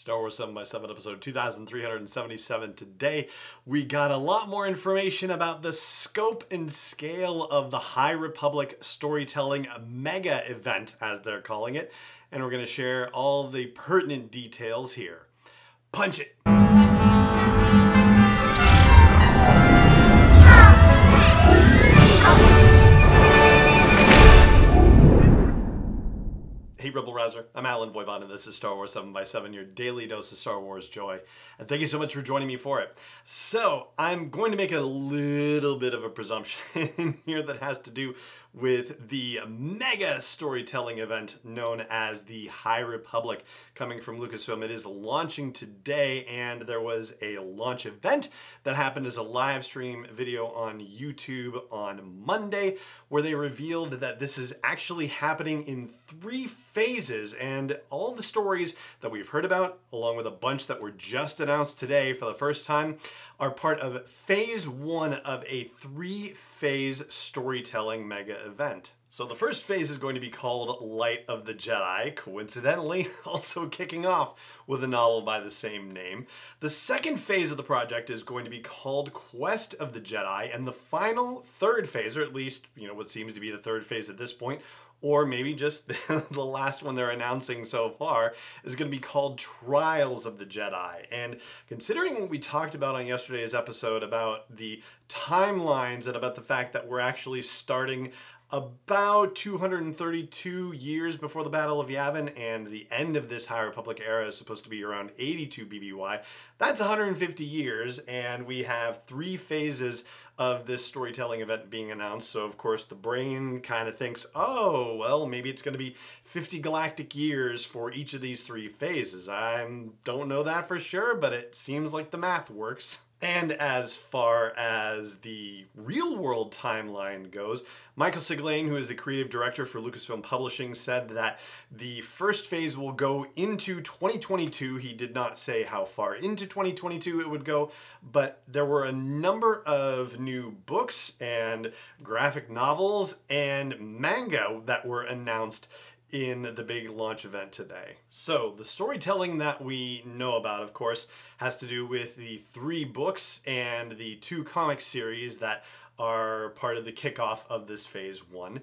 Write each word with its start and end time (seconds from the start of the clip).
Star 0.00 0.18
Wars 0.18 0.34
7 0.38 0.54
by 0.54 0.64
7 0.64 0.90
episode 0.90 1.20
2377 1.20 2.72
today. 2.72 3.28
We 3.66 3.84
got 3.84 4.10
a 4.10 4.16
lot 4.16 4.48
more 4.48 4.66
information 4.66 5.30
about 5.30 5.60
the 5.60 5.74
scope 5.74 6.42
and 6.50 6.72
scale 6.72 7.44
of 7.44 7.70
the 7.70 7.78
High 7.78 8.12
Republic 8.12 8.78
storytelling 8.80 9.68
mega 9.86 10.50
event, 10.50 10.96
as 11.02 11.20
they're 11.20 11.42
calling 11.42 11.74
it, 11.74 11.92
and 12.32 12.42
we're 12.42 12.48
going 12.48 12.64
to 12.64 12.70
share 12.70 13.10
all 13.10 13.46
the 13.46 13.66
pertinent 13.66 14.30
details 14.30 14.94
here. 14.94 15.26
Punch 15.92 16.18
it! 16.18 16.59
I'm 27.54 27.66
Allen 27.66 27.90
Voivod, 27.90 28.22
and 28.22 28.30
this 28.30 28.46
is 28.46 28.56
Star 28.56 28.74
Wars 28.74 28.92
7 28.92 29.12
by 29.12 29.24
7 29.24 29.52
your 29.52 29.64
daily 29.64 30.06
dose 30.06 30.32
of 30.32 30.38
Star 30.38 30.60
Wars 30.60 30.88
joy. 30.88 31.20
And 31.58 31.68
thank 31.68 31.80
you 31.80 31.86
so 31.86 31.98
much 31.98 32.14
for 32.14 32.22
joining 32.22 32.48
me 32.48 32.56
for 32.56 32.80
it. 32.80 32.96
So, 33.24 33.88
I'm 33.98 34.30
going 34.30 34.50
to 34.50 34.56
make 34.56 34.72
a 34.72 34.80
little 34.80 35.78
bit 35.78 35.94
of 35.94 36.02
a 36.02 36.08
presumption 36.08 37.18
here 37.26 37.42
that 37.42 37.58
has 37.58 37.78
to 37.80 37.90
do 37.90 38.14
with 38.52 39.08
the 39.10 39.38
mega 39.46 40.20
storytelling 40.20 40.98
event 40.98 41.38
known 41.44 41.82
as 41.88 42.22
the 42.22 42.48
High 42.48 42.80
Republic 42.80 43.44
coming 43.74 44.00
from 44.00 44.18
Lucasfilm. 44.18 44.64
It 44.64 44.72
is 44.72 44.84
launching 44.84 45.52
today, 45.52 46.24
and 46.24 46.62
there 46.62 46.80
was 46.80 47.14
a 47.22 47.38
launch 47.38 47.86
event 47.86 48.28
that 48.64 48.74
happened 48.74 49.06
as 49.06 49.16
a 49.16 49.22
live 49.22 49.64
stream 49.64 50.06
video 50.12 50.46
on 50.46 50.80
YouTube 50.80 51.60
on 51.70 52.22
Monday 52.24 52.76
where 53.08 53.22
they 53.22 53.34
revealed 53.34 53.92
that 54.00 54.18
this 54.18 54.36
is 54.36 54.52
actually 54.64 55.08
happening 55.08 55.62
in 55.64 55.86
three 55.86 56.46
phases, 56.46 57.19
and 57.38 57.78
all 57.90 58.12
the 58.12 58.22
stories 58.22 58.74
that 59.00 59.10
we've 59.10 59.28
heard 59.28 59.44
about, 59.44 59.78
along 59.92 60.16
with 60.16 60.26
a 60.26 60.30
bunch 60.30 60.66
that 60.66 60.80
were 60.80 60.90
just 60.90 61.40
announced 61.40 61.78
today 61.78 62.12
for 62.12 62.24
the 62.24 62.34
first 62.34 62.66
time, 62.66 62.98
are 63.38 63.50
part 63.50 63.78
of 63.80 64.06
phase 64.08 64.68
one 64.68 65.14
of 65.14 65.44
a 65.46 65.64
three 65.64 66.30
phase 66.30 67.02
storytelling 67.08 68.06
mega 68.06 68.44
event. 68.44 68.92
So 69.12 69.26
the 69.26 69.34
first 69.34 69.64
phase 69.64 69.90
is 69.90 69.98
going 69.98 70.14
to 70.14 70.20
be 70.20 70.28
called 70.28 70.80
Light 70.80 71.24
of 71.26 71.44
the 71.44 71.52
Jedi, 71.52 72.14
coincidentally 72.14 73.08
also 73.26 73.66
kicking 73.66 74.06
off 74.06 74.62
with 74.68 74.84
a 74.84 74.86
novel 74.86 75.22
by 75.22 75.40
the 75.40 75.50
same 75.50 75.90
name. 75.90 76.28
The 76.60 76.70
second 76.70 77.16
phase 77.16 77.50
of 77.50 77.56
the 77.56 77.64
project 77.64 78.08
is 78.08 78.22
going 78.22 78.44
to 78.44 78.50
be 78.50 78.60
called 78.60 79.12
Quest 79.12 79.74
of 79.74 79.94
the 79.94 80.00
Jedi, 80.00 80.54
and 80.54 80.64
the 80.64 80.72
final 80.72 81.44
third 81.58 81.88
phase, 81.88 82.16
or 82.16 82.22
at 82.22 82.32
least, 82.32 82.68
you 82.76 82.86
know, 82.86 82.94
what 82.94 83.10
seems 83.10 83.34
to 83.34 83.40
be 83.40 83.50
the 83.50 83.58
third 83.58 83.84
phase 83.84 84.08
at 84.08 84.16
this 84.16 84.32
point, 84.32 84.62
or 85.02 85.24
maybe 85.26 85.54
just 85.54 85.88
the 86.30 86.44
last 86.44 86.82
one 86.82 86.94
they're 86.94 87.10
announcing 87.10 87.64
so 87.64 87.90
far 87.90 88.34
is 88.64 88.76
going 88.76 88.90
to 88.90 88.96
be 88.96 89.00
called 89.00 89.38
Trials 89.38 90.26
of 90.26 90.38
the 90.38 90.44
Jedi. 90.44 91.06
And 91.10 91.38
considering 91.68 92.20
what 92.20 92.30
we 92.30 92.38
talked 92.38 92.74
about 92.74 92.94
on 92.94 93.06
yesterday's 93.06 93.54
episode 93.54 94.02
about 94.02 94.54
the 94.54 94.82
timelines 95.08 96.06
and 96.06 96.16
about 96.16 96.34
the 96.34 96.42
fact 96.42 96.72
that 96.72 96.86
we're 96.86 97.00
actually 97.00 97.42
starting 97.42 98.12
about 98.52 99.34
232 99.34 100.72
years 100.72 101.16
before 101.16 101.44
the 101.44 101.50
Battle 101.50 101.80
of 101.80 101.88
Yavin, 101.88 102.32
and 102.38 102.66
the 102.66 102.88
end 102.90 103.16
of 103.16 103.28
this 103.28 103.46
High 103.46 103.62
Republic 103.62 104.00
era 104.04 104.26
is 104.26 104.36
supposed 104.36 104.64
to 104.64 104.70
be 104.70 104.82
around 104.82 105.12
82 105.18 105.66
BBY. 105.66 106.20
That's 106.58 106.80
150 106.80 107.44
years, 107.44 108.00
and 108.00 108.46
we 108.46 108.64
have 108.64 109.04
three 109.06 109.36
phases 109.36 110.04
of 110.38 110.66
this 110.66 110.84
storytelling 110.84 111.42
event 111.42 111.70
being 111.70 111.90
announced. 111.90 112.30
So, 112.30 112.44
of 112.44 112.56
course, 112.56 112.86
the 112.86 112.94
brain 112.94 113.60
kind 113.60 113.88
of 113.88 113.98
thinks, 113.98 114.26
oh, 114.34 114.96
well, 114.96 115.26
maybe 115.26 115.50
it's 115.50 115.62
going 115.62 115.74
to 115.74 115.78
be 115.78 115.96
50 116.24 116.60
galactic 116.60 117.14
years 117.14 117.64
for 117.64 117.92
each 117.92 118.14
of 118.14 118.22
these 118.22 118.46
three 118.46 118.66
phases. 118.66 119.28
I 119.28 119.68
don't 120.04 120.28
know 120.28 120.42
that 120.42 120.66
for 120.66 120.78
sure, 120.78 121.14
but 121.14 121.34
it 121.34 121.54
seems 121.54 121.92
like 121.92 122.10
the 122.10 122.18
math 122.18 122.50
works. 122.50 123.02
And 123.22 123.52
as 123.52 123.94
far 123.94 124.56
as 124.56 125.16
the 125.16 125.66
real 125.74 126.16
world 126.16 126.52
timeline 126.52 127.30
goes, 127.30 127.64
Michael 127.94 128.22
Siglain, 128.22 128.66
who 128.66 128.76
is 128.76 128.88
the 128.88 128.94
creative 128.94 129.28
director 129.28 129.66
for 129.66 129.78
Lucasfilm 129.78 130.22
Publishing, 130.22 130.74
said 130.74 131.10
that 131.10 131.38
the 131.70 132.00
first 132.00 132.46
phase 132.46 132.78
will 132.78 132.92
go 132.92 133.26
into 133.36 133.82
2022. 133.82 134.76
He 134.76 134.94
did 134.94 135.14
not 135.14 135.38
say 135.38 135.64
how 135.64 135.84
far 135.84 136.14
into 136.14 136.46
2022 136.46 137.20
it 137.20 137.28
would 137.28 137.44
go, 137.44 137.72
but 138.02 138.42
there 138.48 138.64
were 138.64 138.84
a 138.84 138.92
number 138.92 139.62
of 139.66 140.18
new 140.18 140.52
books 140.64 141.12
and 141.20 141.72
graphic 142.02 142.48
novels 142.50 143.18
and 143.28 143.78
manga 143.78 144.62
that 144.64 144.86
were 144.86 145.02
announced 145.02 145.68
in 146.12 146.54
the 146.54 146.62
big 146.62 146.88
launch 146.90 147.24
event 147.24 147.52
today. 147.52 147.96
So, 148.08 148.54
the 148.56 148.64
storytelling 148.64 149.38
that 149.38 149.62
we 149.62 150.02
know 150.04 150.36
about, 150.36 150.62
of 150.62 150.72
course, 150.72 151.06
has 151.38 151.56
to 151.58 151.66
do 151.66 151.86
with 151.86 152.16
the 152.16 152.38
three 152.38 152.84
books 152.84 153.40
and 153.46 153.98
the 153.98 154.16
two 154.16 154.44
comic 154.44 154.80
series 154.80 155.38
that 155.38 155.64
are 155.98 156.50
part 156.50 156.76
of 156.78 156.84
the 156.84 156.92
kickoff 156.92 157.40
of 157.50 157.66
this 157.66 157.86
phase 157.86 158.26
one. 158.28 158.60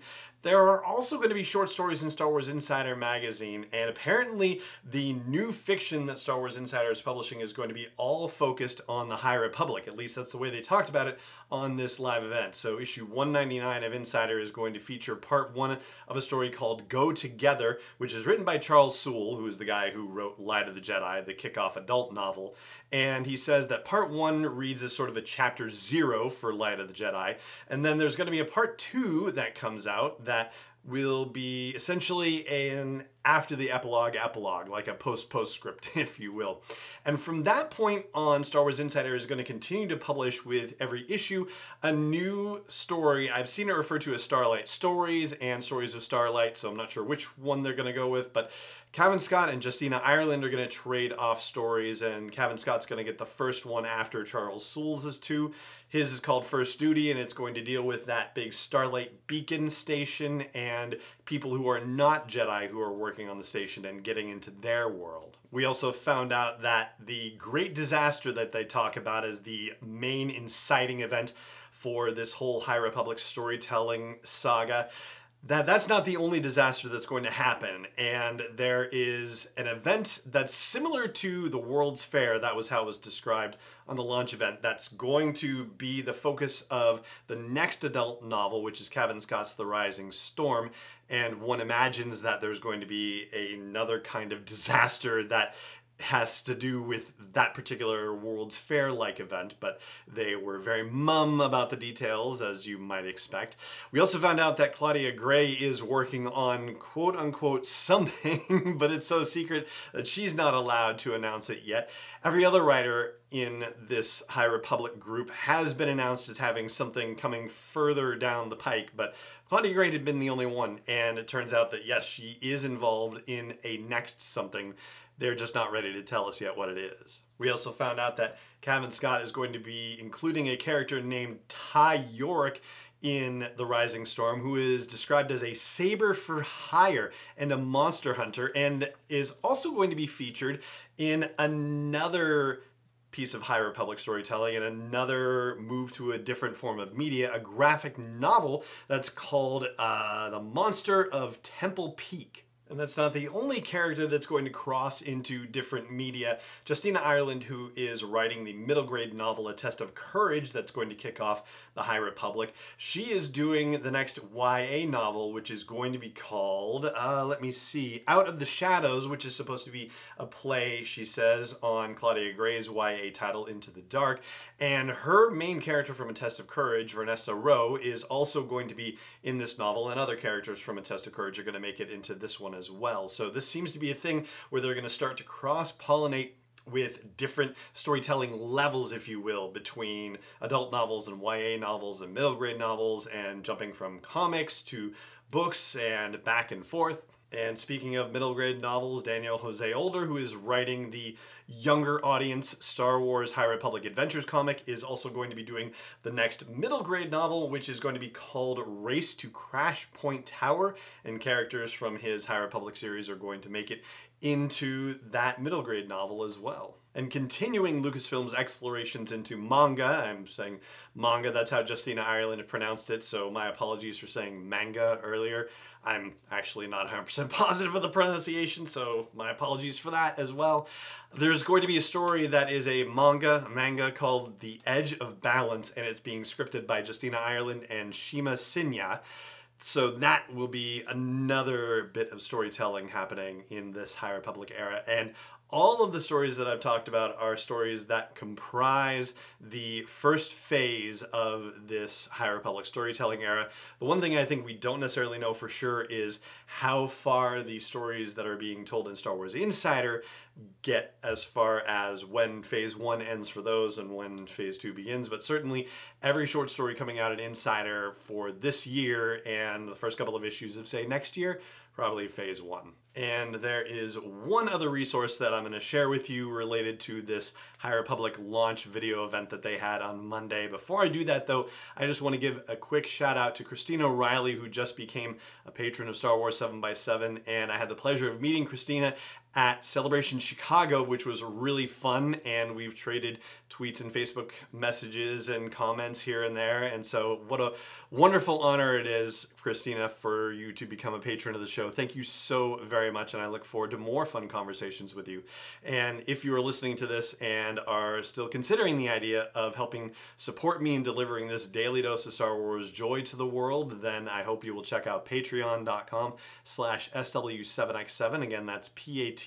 There 0.47 0.65
are 0.69 0.81
also 0.81 1.17
going 1.17 1.27
to 1.27 1.35
be 1.35 1.43
short 1.43 1.69
stories 1.69 2.03
in 2.03 2.09
Star 2.09 2.29
Wars 2.29 2.47
Insider 2.47 2.95
magazine, 2.95 3.65
and 3.73 3.89
apparently, 3.89 4.61
the 4.89 5.11
new 5.27 5.51
fiction 5.51 6.05
that 6.05 6.19
Star 6.19 6.39
Wars 6.39 6.55
Insider 6.55 6.89
is 6.89 7.01
publishing 7.01 7.41
is 7.41 7.51
going 7.51 7.67
to 7.67 7.75
be 7.75 7.87
all 7.97 8.29
focused 8.29 8.79
on 8.87 9.09
the 9.09 9.17
High 9.17 9.35
Republic. 9.35 9.89
At 9.89 9.97
least 9.97 10.15
that's 10.15 10.31
the 10.31 10.37
way 10.37 10.49
they 10.49 10.61
talked 10.61 10.87
about 10.87 11.07
it 11.07 11.19
on 11.51 11.75
this 11.75 11.99
live 11.99 12.23
event. 12.23 12.55
So, 12.55 12.79
issue 12.79 13.03
199 13.03 13.83
of 13.83 13.93
Insider 13.93 14.39
is 14.39 14.51
going 14.51 14.73
to 14.73 14.79
feature 14.79 15.17
part 15.17 15.53
one 15.53 15.79
of 16.07 16.15
a 16.15 16.21
story 16.21 16.49
called 16.49 16.87
Go 16.87 17.11
Together, 17.11 17.79
which 17.97 18.13
is 18.13 18.25
written 18.25 18.45
by 18.45 18.57
Charles 18.57 18.97
Soule, 18.97 19.35
who 19.35 19.47
is 19.47 19.57
the 19.57 19.65
guy 19.65 19.89
who 19.89 20.07
wrote 20.07 20.39
Light 20.39 20.69
of 20.69 20.75
the 20.75 20.81
Jedi, 20.81 21.25
the 21.25 21.33
kickoff 21.33 21.75
adult 21.75 22.13
novel. 22.13 22.55
And 22.89 23.25
he 23.25 23.35
says 23.35 23.67
that 23.67 23.83
part 23.83 24.09
one 24.09 24.43
reads 24.43 24.81
as 24.81 24.95
sort 24.95 25.09
of 25.09 25.17
a 25.17 25.21
chapter 25.21 25.69
zero 25.69 26.29
for 26.29 26.53
Light 26.53 26.79
of 26.79 26.87
the 26.87 26.93
Jedi. 26.93 27.35
And 27.69 27.83
then 27.83 27.97
there's 27.97 28.15
going 28.15 28.27
to 28.27 28.31
be 28.31 28.39
a 28.39 28.45
part 28.45 28.77
two 28.77 29.31
that 29.31 29.53
comes 29.53 29.85
out 29.85 30.23
that 30.23 30.36
will 30.83 31.25
be 31.25 31.71
essentially 31.75 32.47
an 32.47 33.03
after 33.27 33.57
the 33.57 33.69
epilogue 33.69 34.15
epilogue, 34.15 34.69
like 34.69 34.87
a 34.87 34.93
post 34.93 35.29
postscript, 35.29 35.89
if 35.95 36.17
you 36.17 36.31
will. 36.31 36.61
And 37.05 37.19
from 37.19 37.43
that 37.43 37.69
point 37.69 38.05
on, 38.13 38.45
Star 38.45 38.61
Wars 38.61 38.79
Insider 38.79 39.15
is 39.15 39.25
going 39.25 39.37
to 39.37 39.43
continue 39.43 39.87
to 39.89 39.97
publish 39.97 40.45
with 40.45 40.75
every 40.79 41.05
issue 41.09 41.45
a 41.83 41.91
new 41.91 42.63
story. 42.69 43.29
I've 43.29 43.49
seen 43.49 43.67
it 43.69 43.73
referred 43.73 44.01
to 44.01 44.13
as 44.13 44.23
Starlight 44.23 44.69
Stories 44.69 45.33
and 45.33 45.61
Stories 45.61 45.93
of 45.93 46.03
Starlight, 46.03 46.55
so 46.55 46.69
I'm 46.69 46.77
not 46.77 46.89
sure 46.89 47.03
which 47.03 47.37
one 47.37 47.63
they're 47.63 47.75
going 47.75 47.85
to 47.85 47.93
go 47.93 48.07
with, 48.07 48.31
but 48.31 48.49
Cavan 48.93 49.19
Scott 49.19 49.49
and 49.49 49.63
Justina 49.63 50.01
Ireland 50.03 50.43
are 50.43 50.49
going 50.49 50.63
to 50.63 50.69
trade 50.69 51.13
off 51.13 51.43
stories, 51.43 52.01
and 52.01 52.31
Cavan 52.31 52.57
Scott's 52.57 52.85
going 52.85 52.97
to 52.97 53.03
get 53.03 53.17
the 53.17 53.25
first 53.25 53.65
one 53.65 53.85
after 53.85 54.23
Charles 54.23 54.65
Soule's 54.65 55.17
two. 55.17 55.53
His 55.89 56.11
is 56.11 56.19
called 56.19 56.45
First 56.45 56.79
Duty, 56.79 57.11
and 57.11 57.19
it's 57.19 57.33
going 57.33 57.53
to 57.53 57.61
deal 57.61 57.83
with 57.83 58.07
that 58.07 58.35
big 58.35 58.53
Starlight 58.53 59.27
Beacon 59.27 59.69
station 59.69 60.41
and 60.53 60.97
people 61.25 61.55
who 61.55 61.69
are 61.69 61.79
not 61.79 62.27
Jedi 62.27 62.67
who 62.67 62.81
are 62.81 62.91
working 62.91 63.16
on 63.25 63.37
the 63.37 63.43
station 63.43 63.85
and 63.85 64.03
getting 64.03 64.29
into 64.29 64.51
their 64.51 64.87
world. 64.87 65.37
We 65.51 65.65
also 65.65 65.91
found 65.91 66.31
out 66.31 66.61
that 66.61 66.95
the 67.03 67.35
great 67.37 67.73
disaster 67.73 68.31
that 68.33 68.51
they 68.51 68.63
talk 68.63 68.97
about 68.97 69.25
is 69.25 69.41
the 69.41 69.73
main 69.81 70.29
inciting 70.29 70.99
event 70.99 71.33
for 71.71 72.11
this 72.11 72.33
whole 72.33 72.61
High 72.61 72.75
Republic 72.75 73.19
storytelling 73.19 74.17
saga 74.23 74.89
that 75.43 75.65
that's 75.65 75.87
not 75.87 76.05
the 76.05 76.17
only 76.17 76.39
disaster 76.39 76.89
that's 76.89 77.05
going 77.05 77.23
to 77.23 77.29
happen 77.29 77.85
and 77.97 78.41
there 78.55 78.85
is 78.91 79.49
an 79.55 79.67
event 79.67 80.19
that's 80.25 80.53
similar 80.53 81.07
to 81.07 81.47
the 81.49 81.57
world's 81.57 82.03
fair 82.03 82.39
that 82.39 82.55
was 82.55 82.69
how 82.69 82.81
it 82.81 82.85
was 82.85 82.97
described 82.97 83.55
on 83.87 83.95
the 83.95 84.03
launch 84.03 84.33
event 84.33 84.61
that's 84.61 84.87
going 84.89 85.33
to 85.33 85.65
be 85.65 86.01
the 86.01 86.13
focus 86.13 86.63
of 86.71 87.01
the 87.27 87.35
next 87.35 87.83
adult 87.83 88.23
novel 88.23 88.63
which 88.63 88.81
is 88.81 88.89
Cavan 88.89 89.19
scott's 89.19 89.53
the 89.53 89.65
rising 89.65 90.11
storm 90.11 90.71
and 91.09 91.41
one 91.41 91.61
imagines 91.61 92.21
that 92.23 92.41
there's 92.41 92.59
going 92.59 92.81
to 92.81 92.85
be 92.85 93.27
another 93.53 93.99
kind 93.99 94.31
of 94.31 94.45
disaster 94.45 95.25
that 95.27 95.55
has 95.99 96.41
to 96.43 96.55
do 96.55 96.81
with 96.81 97.13
that 97.33 97.53
particular 97.53 98.13
World's 98.15 98.57
Fair 98.57 98.91
like 98.91 99.19
event, 99.19 99.55
but 99.59 99.79
they 100.07 100.35
were 100.35 100.59
very 100.59 100.83
mum 100.83 101.41
about 101.41 101.69
the 101.69 101.75
details, 101.75 102.41
as 102.41 102.67
you 102.67 102.77
might 102.77 103.05
expect. 103.05 103.57
We 103.91 103.99
also 103.99 104.19
found 104.19 104.39
out 104.39 104.57
that 104.57 104.73
Claudia 104.73 105.11
Gray 105.11 105.51
is 105.51 105.81
working 105.83 106.27
on 106.27 106.75
quote 106.75 107.15
unquote 107.15 107.65
something, 107.67 108.77
but 108.77 108.91
it's 108.91 109.07
so 109.07 109.23
secret 109.23 109.67
that 109.93 110.07
she's 110.07 110.33
not 110.33 110.53
allowed 110.53 110.97
to 110.99 111.15
announce 111.15 111.49
it 111.49 111.63
yet. 111.65 111.89
Every 112.23 112.43
other 112.43 112.63
writer 112.63 113.13
in 113.29 113.65
this 113.79 114.23
High 114.29 114.45
Republic 114.45 114.99
group 114.99 115.29
has 115.29 115.73
been 115.73 115.89
announced 115.89 116.29
as 116.29 116.37
having 116.37 116.69
something 116.69 117.15
coming 117.15 117.49
further 117.49 118.15
down 118.15 118.49
the 118.49 118.55
pike, 118.55 118.91
but 118.95 119.15
Claudia 119.49 119.73
Gray 119.73 119.91
had 119.91 120.03
been 120.03 120.19
the 120.19 120.29
only 120.29 120.45
one, 120.45 120.79
and 120.87 121.17
it 121.17 121.27
turns 121.27 121.53
out 121.53 121.71
that 121.71 121.85
yes, 121.85 122.05
she 122.05 122.37
is 122.41 122.63
involved 122.63 123.21
in 123.27 123.55
a 123.63 123.77
next 123.77 124.21
something 124.21 124.73
they're 125.17 125.35
just 125.35 125.55
not 125.55 125.71
ready 125.71 125.93
to 125.93 126.03
tell 126.03 126.27
us 126.27 126.41
yet 126.41 126.57
what 126.57 126.69
it 126.69 126.77
is. 126.77 127.21
We 127.37 127.49
also 127.49 127.71
found 127.71 127.99
out 127.99 128.17
that 128.17 128.37
Cavan 128.61 128.91
Scott 128.91 129.21
is 129.21 129.31
going 129.31 129.53
to 129.53 129.59
be 129.59 129.97
including 129.99 130.49
a 130.49 130.57
character 130.57 131.01
named 131.01 131.39
Ty 131.47 132.05
Yorrick 132.15 132.59
in 133.01 133.47
The 133.57 133.65
Rising 133.65 134.05
Storm, 134.05 134.41
who 134.41 134.55
is 134.55 134.87
described 134.87 135.31
as 135.31 135.43
a 135.43 135.53
saber 135.53 136.13
for 136.13 136.41
hire 136.41 137.11
and 137.37 137.51
a 137.51 137.57
monster 137.57 138.15
hunter, 138.15 138.51
and 138.55 138.89
is 139.07 139.35
also 139.43 139.71
going 139.71 139.91
to 139.91 139.95
be 139.95 140.07
featured 140.07 140.61
in 140.97 141.29
another 141.37 142.63
piece 143.11 143.33
of 143.33 143.43
High 143.43 143.57
Republic 143.57 143.99
storytelling 143.99 144.55
and 144.55 144.65
another 144.65 145.55
move 145.59 145.91
to 145.93 146.11
a 146.11 146.17
different 146.17 146.57
form 146.57 146.79
of 146.79 146.97
media, 146.97 147.33
a 147.33 147.39
graphic 147.39 147.97
novel 147.97 148.63
that's 148.87 149.09
called 149.09 149.67
uh, 149.77 150.29
The 150.29 150.39
Monster 150.39 151.05
of 151.05 151.41
Temple 151.41 151.91
Peak. 151.97 152.46
And 152.69 152.77
that's 152.77 152.97
not 152.97 153.13
the 153.13 153.29
only 153.29 153.61
character 153.61 154.07
that's 154.07 154.27
going 154.27 154.43
to 154.43 154.51
cross 154.51 155.01
into 155.01 155.45
different 155.45 155.89
media. 155.89 156.39
Justina 156.67 156.99
Ireland, 156.99 157.43
who 157.43 157.71
is 157.77 158.03
writing 158.03 158.43
the 158.43 158.53
middle 158.53 158.83
grade 158.83 159.13
novel 159.13 159.47
A 159.47 159.53
Test 159.53 159.79
of 159.79 159.95
Courage, 159.95 160.51
that's 160.51 160.71
going 160.71 160.89
to 160.89 160.95
kick 160.95 161.21
off 161.21 161.43
the 161.75 161.83
High 161.83 161.97
Republic, 161.97 162.53
she 162.75 163.11
is 163.11 163.29
doing 163.29 163.83
the 163.83 163.91
next 163.91 164.19
YA 164.35 164.85
novel, 164.85 165.31
which 165.31 165.49
is 165.49 165.63
going 165.63 165.93
to 165.93 165.99
be 165.99 166.09
called, 166.09 166.85
uh, 166.85 167.23
let 167.25 167.41
me 167.41 167.51
see, 167.51 168.03
Out 168.05 168.27
of 168.27 168.39
the 168.39 168.45
Shadows, 168.45 169.07
which 169.07 169.25
is 169.25 169.33
supposed 169.33 169.63
to 169.65 169.71
be 169.71 169.89
a 170.17 170.25
play, 170.25 170.83
she 170.83 171.05
says, 171.05 171.57
on 171.63 171.95
Claudia 171.95 172.33
Gray's 172.33 172.69
YA 172.69 173.11
title, 173.13 173.45
Into 173.45 173.71
the 173.71 173.81
Dark. 173.81 174.21
And 174.59 174.89
her 174.89 175.29
main 175.29 175.61
character 175.61 175.93
from 175.93 176.09
A 176.09 176.13
Test 176.13 176.39
of 176.39 176.47
Courage, 176.47 176.95
Vernestra 176.95 177.39
Rwoh, 177.39 177.79
is 177.79 178.03
also 178.03 178.43
going 178.43 178.67
to 178.67 178.75
be 178.75 178.97
in 179.23 179.37
this 179.37 179.57
novel, 179.57 179.89
and 179.89 179.99
other 179.99 180.15
characters 180.15 180.59
from 180.59 180.77
A 180.77 180.81
Test 180.81 181.07
of 181.07 181.13
Courage 181.13 181.39
are 181.39 181.43
going 181.43 181.53
to 181.53 181.59
make 181.59 181.79
it 181.79 181.91
into 181.91 182.15
this 182.15 182.39
one 182.39 182.55
as 182.57 182.71
well. 182.71 183.07
So 183.07 183.29
this 183.29 183.47
seems 183.47 183.71
to 183.73 183.79
be 183.79 183.91
a 183.91 183.95
thing 183.95 184.25
where 184.49 184.61
they're 184.61 184.73
going 184.73 184.83
to 184.83 184.89
start 184.89 185.17
to 185.17 185.23
cross 185.23 185.71
pollinate 185.71 186.31
with 186.69 187.15
different 187.15 187.55
storytelling 187.73 188.37
levels, 188.37 188.91
if 188.91 189.07
you 189.07 189.21
will, 189.21 189.49
between 189.49 190.17
adult 190.41 190.71
novels 190.71 191.07
and 191.07 191.21
YA 191.21 191.57
novels 191.57 192.01
and 192.01 192.13
middle 192.13 192.35
grade 192.35 192.59
novels, 192.59 193.05
and 193.07 193.43
jumping 193.43 193.71
from 193.71 193.99
comics 193.99 194.61
to 194.63 194.93
books 195.31 195.75
and 195.75 196.23
back 196.23 196.51
and 196.51 196.65
forth. 196.65 197.01
And 197.31 197.59
speaking 197.59 197.97
of 197.97 198.13
middle 198.13 198.33
grade 198.33 198.61
novels, 198.61 199.03
Daniel 199.03 199.37
Jose 199.37 199.73
Older, 199.73 200.05
who 200.05 200.15
is 200.15 200.35
writing 200.35 200.91
the 200.91 201.17
younger 201.45 202.03
audience 202.05 202.55
Star 202.59 203.01
Wars 203.01 203.33
High 203.33 203.45
Republic 203.45 203.83
Adventures 203.83 204.25
comic, 204.25 204.63
is 204.65 204.81
also 204.81 205.09
going 205.09 205.29
to 205.29 205.35
be 205.35 205.43
doing 205.43 205.71
the 206.03 206.11
next 206.11 206.49
middle 206.49 206.83
grade 206.83 207.11
novel, 207.11 207.49
which 207.49 207.67
is 207.67 207.81
going 207.81 207.95
to 207.95 207.99
be 207.99 208.07
called 208.07 208.63
Race 208.65 209.13
to 209.15 209.29
Crash 209.29 209.91
Point 209.91 210.25
Tower. 210.25 210.75
And 211.03 211.19
characters 211.19 211.73
from 211.73 211.99
his 211.99 212.25
High 212.27 212.37
Republic 212.37 212.77
series 212.77 213.09
are 213.09 213.15
going 213.17 213.41
to 213.41 213.49
make 213.49 213.71
it 213.71 213.83
into 214.21 214.97
that 215.11 215.41
middle 215.41 215.61
grade 215.61 215.89
novel 215.89 216.23
as 216.23 216.39
well. 216.39 216.77
And 216.97 217.11
continuing 217.11 217.83
Lucasfilm's 217.83 218.33
explorations 218.33 219.11
into 219.11 219.37
manga, 219.37 219.85
I'm 219.85 220.25
saying 220.25 220.61
manga, 220.95 221.31
that's 221.31 221.51
how 221.51 221.63
Justina 221.63 222.01
Ireland 222.01 222.47
pronounced 222.47 222.89
it, 222.89 223.03
so 223.03 223.29
my 223.29 223.47
apologies 223.47 223.99
for 223.99 224.07
saying 224.07 224.49
manga 224.49 224.99
earlier. 225.03 225.47
I'm 225.85 226.13
actually 226.31 226.65
not 226.65 226.87
100% 226.87 227.29
positive 227.29 227.75
of 227.75 227.83
the 227.83 227.89
pronunciation, 227.89 228.65
so 228.65 229.09
my 229.13 229.29
apologies 229.29 229.77
for 229.77 229.91
that 229.91 230.17
as 230.17 230.33
well. 230.33 230.67
There's 231.15 231.43
going 231.43 231.61
to 231.61 231.67
be 231.67 231.77
a 231.77 231.83
story 231.83 232.25
that 232.25 232.51
is 232.51 232.67
a 232.67 232.85
manga, 232.85 233.45
a 233.45 233.49
manga 233.49 233.91
called 233.91 234.39
The 234.39 234.59
Edge 234.65 234.97
of 234.97 235.21
Balance, 235.21 235.69
and 235.77 235.85
it's 235.85 235.99
being 235.99 236.23
scripted 236.23 236.65
by 236.65 236.79
Justina 236.79 237.17
Ireland 237.17 237.67
and 237.69 237.93
Shima 237.93 238.33
Shinya 238.33 239.01
so 239.59 239.89
that 239.89 240.31
will 240.33 240.47
be 240.47 240.83
another 240.87 241.89
bit 241.91 242.11
of 242.11 242.21
storytelling 242.21 242.89
happening 242.89 243.43
in 243.49 243.71
this 243.71 243.95
High 243.95 244.11
Republic 244.11 244.53
era. 244.55 244.83
And 244.87 245.13
all 245.49 245.81
of 245.81 245.93
the 245.93 246.01
stories 246.01 246.37
that 246.37 246.47
I've 246.47 246.59
talked 246.59 246.87
about 246.87 247.17
are 247.17 247.37
stories 247.37 247.87
that 247.87 248.15
comprise 248.15 249.13
the 249.39 249.83
first 249.83 250.33
phase 250.33 251.03
of 251.03 251.67
this 251.67 252.07
High 252.07 252.27
Republic 252.27 252.65
storytelling 252.65 253.23
era. 253.23 253.49
The 253.79 253.85
one 253.85 254.01
thing 254.01 254.17
I 254.17 254.25
think 254.25 254.45
we 254.45 254.53
don't 254.53 254.81
necessarily 254.81 255.17
know 255.17 255.33
for 255.33 255.47
sure 255.47 255.81
is 255.81 256.19
how 256.47 256.87
far 256.87 257.41
the 257.43 257.59
stories 257.59 258.15
that 258.15 258.27
are 258.27 258.35
being 258.35 258.65
told 258.65 258.89
in 258.89 258.95
Star 258.97 259.15
Wars 259.15 259.35
Insider 259.35 260.03
get 260.61 260.95
as 261.01 261.23
far 261.23 261.61
as 261.61 262.05
when 262.05 262.43
phase 262.43 262.75
one 262.75 263.01
ends 263.01 263.29
for 263.29 263.41
those 263.41 263.77
and 263.77 263.95
when 263.95 264.27
phase 264.27 264.57
two 264.57 264.73
begins. 264.73 265.07
But 265.07 265.23
certainly, 265.23 265.67
every 266.03 266.27
short 266.27 266.49
story 266.49 266.75
coming 266.75 266.99
out 266.99 267.11
in 267.11 267.19
Insider 267.19 267.93
for 267.93 268.31
this 268.31 268.67
year 268.67 269.21
and 269.25 269.67
the 269.67 269.75
first 269.75 269.97
couple 269.97 270.15
of 270.15 270.25
issues 270.25 270.57
of, 270.57 270.67
say, 270.67 270.85
next 270.85 271.15
year 271.15 271.39
probably 271.77 272.07
phase 272.07 272.41
one. 272.41 272.71
And 272.95 273.35
there 273.35 273.61
is 273.61 273.99
one 273.99 274.49
other 274.49 274.67
resource 274.67 275.19
that 275.19 275.31
I'm 275.31 275.43
going 275.43 275.53
to 275.53 275.59
share 275.59 275.87
with 275.87 276.09
you 276.09 276.31
related 276.31 276.79
to 276.81 277.03
this 277.03 277.33
High 277.59 277.75
Republic 277.75 278.15
launch 278.19 278.63
video 278.63 279.05
event 279.05 279.29
that 279.29 279.43
they 279.43 279.59
had 279.59 279.83
on 279.83 280.03
Monday. 280.03 280.47
Before 280.47 280.83
I 280.83 280.87
do 280.87 281.05
that, 281.05 281.27
though, 281.27 281.49
I 281.75 281.85
just 281.85 282.01
want 282.01 282.15
to 282.15 282.19
give 282.19 282.41
a 282.47 282.55
quick 282.55 282.87
shout 282.87 283.15
out 283.15 283.35
to 283.35 283.43
Christina 283.43 283.85
O'Reilly, 283.85 284.33
who 284.33 284.49
just 284.49 284.75
became 284.75 285.17
a 285.45 285.51
patron 285.51 285.87
of 285.87 285.95
Star 285.95 286.17
Wars 286.17 286.39
7x7. 286.39 287.21
And 287.27 287.51
I 287.51 287.59
had 287.59 287.69
the 287.69 287.75
pleasure 287.75 288.09
of 288.09 288.19
meeting 288.19 288.45
Christina 288.45 288.95
at 289.37 289.63
Celebration 289.63 290.17
Chicago, 290.17 290.81
which 290.81 291.05
was 291.05 291.21
really 291.21 291.67
fun. 291.67 292.15
And 292.25 292.55
we've 292.55 292.73
traded 292.73 293.19
tweets 293.51 293.79
and 293.79 293.93
Facebook 293.93 294.31
messages 294.51 295.29
and 295.29 295.51
comments 295.51 296.01
here 296.01 296.23
and 296.23 296.35
there. 296.35 296.63
And 296.63 296.83
so, 296.83 297.21
what 297.27 297.39
a 297.39 297.53
wonderful 297.91 298.39
honor 298.39 298.77
it 298.77 298.87
is, 298.87 299.27
Christina, 299.39 299.87
for 299.87 300.33
you 300.33 300.51
to 300.53 300.65
become 300.65 300.95
a 300.95 300.99
patron 300.99 301.35
of 301.35 301.39
the 301.39 301.47
show. 301.47 301.69
Thank 301.69 301.95
you 301.95 302.03
so 302.03 302.59
very 302.65 302.91
much. 302.91 303.13
And 303.13 303.21
I 303.21 303.27
look 303.27 303.45
forward 303.45 303.71
to 303.71 303.77
more 303.77 304.07
fun 304.07 304.27
conversations 304.27 304.95
with 304.95 305.07
you. 305.07 305.21
And 305.63 306.03
if 306.07 306.25
you 306.25 306.33
are 306.33 306.41
listening 306.41 306.75
to 306.77 306.87
this 306.87 307.13
and 307.21 307.59
are 307.67 308.01
still 308.01 308.27
considering 308.27 308.77
the 308.77 308.89
idea 308.89 309.27
of 309.35 309.55
helping 309.55 309.91
support 310.17 310.63
me 310.63 310.73
in 310.73 310.81
delivering 310.81 311.27
this 311.27 311.45
daily 311.45 311.83
dose 311.83 312.07
of 312.07 312.13
Star 312.13 312.35
Wars 312.35 312.71
joy 312.71 313.01
to 313.03 313.15
the 313.15 313.27
world, 313.27 313.83
then 313.83 314.09
I 314.09 314.23
hope 314.23 314.43
you 314.43 314.55
will 314.55 314.63
check 314.63 314.87
out 314.87 315.05
patreon.com 315.05 316.13
slash 316.43 316.89
SW7X7. 316.91 318.23
Again, 318.23 318.47
that's 318.47 318.71
P-A-T 318.73 319.26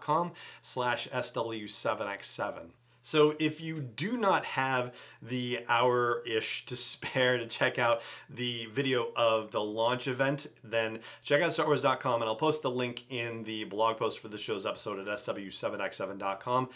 com 0.00 0.32
slash 0.62 1.08
SW7X7. 1.08 2.70
So 3.08 3.34
if 3.38 3.60
you 3.60 3.80
do 3.80 4.18
not 4.18 4.44
have 4.44 4.92
the 5.22 5.60
hour-ish 5.66 6.66
to 6.66 6.76
spare 6.76 7.38
to 7.38 7.46
check 7.46 7.78
out 7.78 8.02
the 8.28 8.66
video 8.66 9.12
of 9.16 9.50
the 9.50 9.62
launch 9.62 10.06
event, 10.06 10.48
then 10.62 10.98
check 11.22 11.40
out 11.40 11.50
StarWars.com 11.50 12.20
and 12.20 12.28
I'll 12.28 12.36
post 12.36 12.60
the 12.60 12.70
link 12.70 13.04
in 13.08 13.44
the 13.44 13.64
blog 13.64 13.96
post 13.96 14.18
for 14.18 14.28
the 14.28 14.36
show's 14.36 14.66
episode 14.66 14.98
at 14.98 15.06
SW7X7.com 15.06 16.68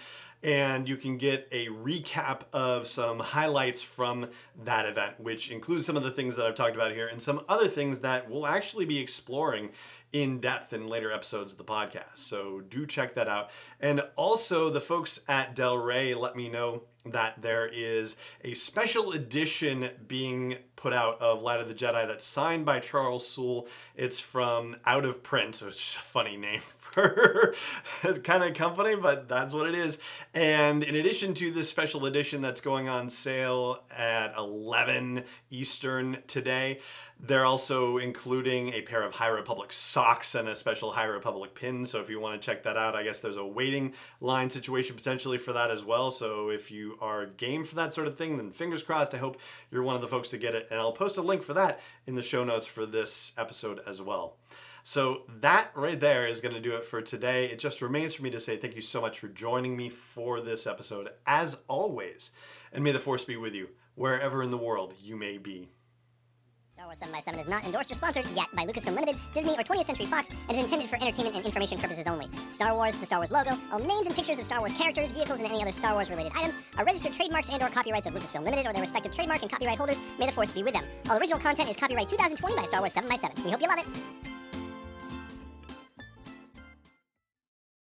and 0.43 0.89
you 0.89 0.97
can 0.97 1.19
get 1.19 1.49
a 1.53 1.69
recap 1.69 2.43
of 2.53 2.87
some 2.87 3.21
highlights 3.21 3.83
from 3.83 4.29
that 4.65 4.87
event, 4.87 5.21
which 5.21 5.51
includes 5.51 5.87
some 5.87 5.97
of 5.97 6.03
the 6.03 6.11
things 6.11 6.37
that 6.37 6.47
I've 6.47 6.55
talked 6.55 6.75
about 6.75 6.93
here 6.93 7.07
and 7.07 7.23
some 7.23 7.43
other 7.49 7.69
things 7.69 8.01
that 8.01 8.31
we'll 8.31 8.47
actually 8.47 8.85
be 8.85 8.99
exploring 8.99 9.71
in 10.13 10.41
depth 10.41 10.73
in 10.73 10.89
later 10.89 11.11
episodes 11.11 11.53
of 11.53 11.59
the 11.59 11.65
podcast. 11.65 12.17
So 12.17 12.61
do 12.61 12.87
check 12.87 13.15
that 13.15 13.29
out. 13.29 13.51
And 13.81 14.03
also, 14.17 14.69
the 14.69 14.81
folks 14.81 15.21
at 15.27 15.57
Del 15.57 15.79
Rey 15.79 16.15
let 16.15 16.37
me 16.37 16.49
know 16.51 16.83
that 17.07 17.41
there 17.41 17.67
is 17.67 18.17
a 18.45 18.55
special 18.55 19.13
edition 19.13 19.91
being 20.07 20.57
put 20.77 20.93
out 20.93 21.21
of 21.21 21.41
Light 21.41 21.61
of 21.61 21.69
the 21.69 21.75
Jedi 21.75 22.07
that's 22.07 22.27
signed 22.27 22.67
by 22.67 22.79
Charles 22.79 23.27
Soule. 23.27 23.67
It's 23.97 24.21
from 24.21 24.77
Out 24.85 25.05
of 25.05 25.23
Print, 25.23 25.57
so 25.57 25.69
it's 25.69 25.97
a 25.97 26.01
funny 26.01 26.37
name 26.37 26.61
for 26.93 27.55
kind 28.23 28.45
of 28.45 28.55
company, 28.55 28.95
but 28.95 29.29
that's 29.29 29.53
what 29.53 29.69
it 29.69 29.75
is. 29.75 29.99
And 30.35 30.83
in 30.83 30.95
addition 30.97 31.35
to 31.35 31.51
this 31.51 31.69
special 31.69 32.07
edition 32.07 32.43
that's 32.43 32.61
going 32.61 32.89
on 32.89 33.11
sale 33.11 33.83
at 33.91 34.35
11 34.37 35.25
Eastern 35.51 36.19
today, 36.27 36.81
they're 37.25 37.45
also 37.45 37.99
including 37.99 38.73
a 38.73 38.83
pair 38.83 39.03
of 39.05 39.15
High 39.15 39.29
Republic 39.29 39.73
socks 39.73 40.35
and 40.35 40.49
a 40.49 40.57
special 40.57 40.91
High 40.91 41.05
Republic 41.05 41.55
pin. 41.55 41.87
So 41.87 42.01
if 42.01 42.11
you 42.11 42.19
want 42.19 42.41
to 42.41 42.45
check 42.45 42.65
that 42.65 42.77
out, 42.77 42.97
I 42.97 43.05
guess 43.05 43.21
there's 43.21 43.37
a 43.37 43.47
waiting 43.47 43.93
line 44.21 44.51
situation 44.51 44.97
potentially 44.97 45.39
for 45.39 45.53
that 45.53 45.71
as 45.71 45.85
well. 45.85 46.11
So 46.11 46.49
if 46.49 46.73
you 46.73 46.99
are 47.01 47.27
game 47.27 47.65
for 47.65 47.77
that 47.77 47.95
sort 47.95 48.09
of 48.09 48.19
thing, 48.19 48.39
then 48.39 48.51
fingers 48.51 48.83
crossed. 48.83 49.15
I 49.15 49.19
hope 49.19 49.39
you're 49.71 49.85
one 49.85 49.95
of 49.95 50.03
the 50.03 50.09
folks 50.09 50.31
to 50.31 50.39
get 50.39 50.57
it. 50.57 50.67
And 50.71 50.81
I'll 50.81 50.93
post 50.93 51.17
a 51.17 51.23
link 51.23 51.45
for 51.45 51.55
that 51.55 51.79
in 52.09 52.17
the 52.17 52.23
show 52.23 52.43
notes 52.43 52.67
for 52.67 52.87
this 52.87 53.33
episode 53.39 53.81
as 53.87 54.03
well. 54.03 54.37
So 54.83 55.23
that 55.41 55.71
right 55.75 55.99
there 55.99 56.27
is 56.27 56.41
going 56.41 56.55
to 56.55 56.61
do 56.61 56.75
it 56.75 56.85
for 56.85 57.01
today. 57.01 57.47
It 57.47 57.59
just 57.59 57.83
remains 57.83 58.15
for 58.15 58.23
me 58.23 58.31
to 58.31 58.41
say 58.41 58.57
thank 58.57 58.75
you 58.75 58.83
so 58.83 59.01
much 59.01 59.19
for 59.19 59.29
joining 59.29 59.77
me 59.77 59.89
for 59.89 60.41
this 60.41 60.67
episode, 60.67 61.11
as 61.27 61.57
always. 61.69 62.31
And 62.73 62.83
may 62.83 62.93
the 62.93 62.99
force 62.99 63.25
be 63.25 63.37
with 63.37 63.55
you 63.55 63.69
wherever 63.95 64.43
in 64.43 64.51
the 64.51 64.59
world 64.59 64.95
you 65.01 65.17
may 65.17 65.39
be. 65.39 65.69
Star 66.75 66.87
Wars 66.87 66.99
7 66.99 67.13
by 67.13 67.21
7 67.21 67.39
is 67.39 67.47
not 67.47 67.65
endorsed 67.65 67.91
or 67.93 67.95
sponsored 67.95 68.27
yet 68.35 68.49
by 68.57 68.65
Lucasfilm 68.65 68.95
Limited, 68.95 69.17
Disney, 69.35 69.53
or 69.53 69.63
20th 69.63 69.85
Century 69.85 70.07
Fox, 70.07 70.31
and 70.49 70.57
is 70.57 70.65
intended 70.65 70.89
for 70.89 70.97
entertainment 70.97 71.37
and 71.37 71.45
information 71.45 71.79
purposes 71.79 72.09
only. 72.09 72.27
Star 72.49 72.75
Wars, 72.75 72.97
the 72.97 73.07
Star 73.07 73.21
Wars 73.21 73.31
logo, 73.31 73.57
all 73.71 73.79
names 73.79 74.07
and 74.07 74.17
pictures 74.17 74.39
of 74.41 74.47
Star 74.47 74.59
Wars 74.59 74.73
characters, 74.73 75.13
vehicles, 75.13 75.39
and 75.39 75.47
any 75.47 75.63
other 75.63 75.71
Star 75.71 75.93
Wars 75.93 76.11
related 76.11 76.33
items 76.35 76.57
are 76.77 76.85
registered 76.85 77.13
trademarks 77.13 77.51
and 77.51 77.63
or 77.63 77.69
copyrights 77.69 78.09
of 78.09 78.15
Lucasfilm 78.15 78.43
Limited 78.43 78.67
or 78.67 78.73
their 78.73 78.83
respective 78.83 79.15
trademark 79.15 79.43
and 79.43 79.51
copyright 79.51 79.79
holders. 79.79 79.99
May 80.19 80.27
the 80.27 80.33
force 80.33 80.51
be 80.51 80.65
with 80.65 80.73
them. 80.75 80.85
All 81.09 81.19
original 81.19 81.39
content 81.39 81.71
is 81.71 81.77
copyright 81.77 82.09
2020 82.09 82.57
by 82.57 82.65
Star 82.65 82.81
Wars 82.81 82.95
7 82.95 83.09
by 83.09 83.17
7 83.17 83.45
We 83.45 83.51
hope 83.51 83.61
you 83.61 83.69
love 83.69 83.79
it. 83.79 84.32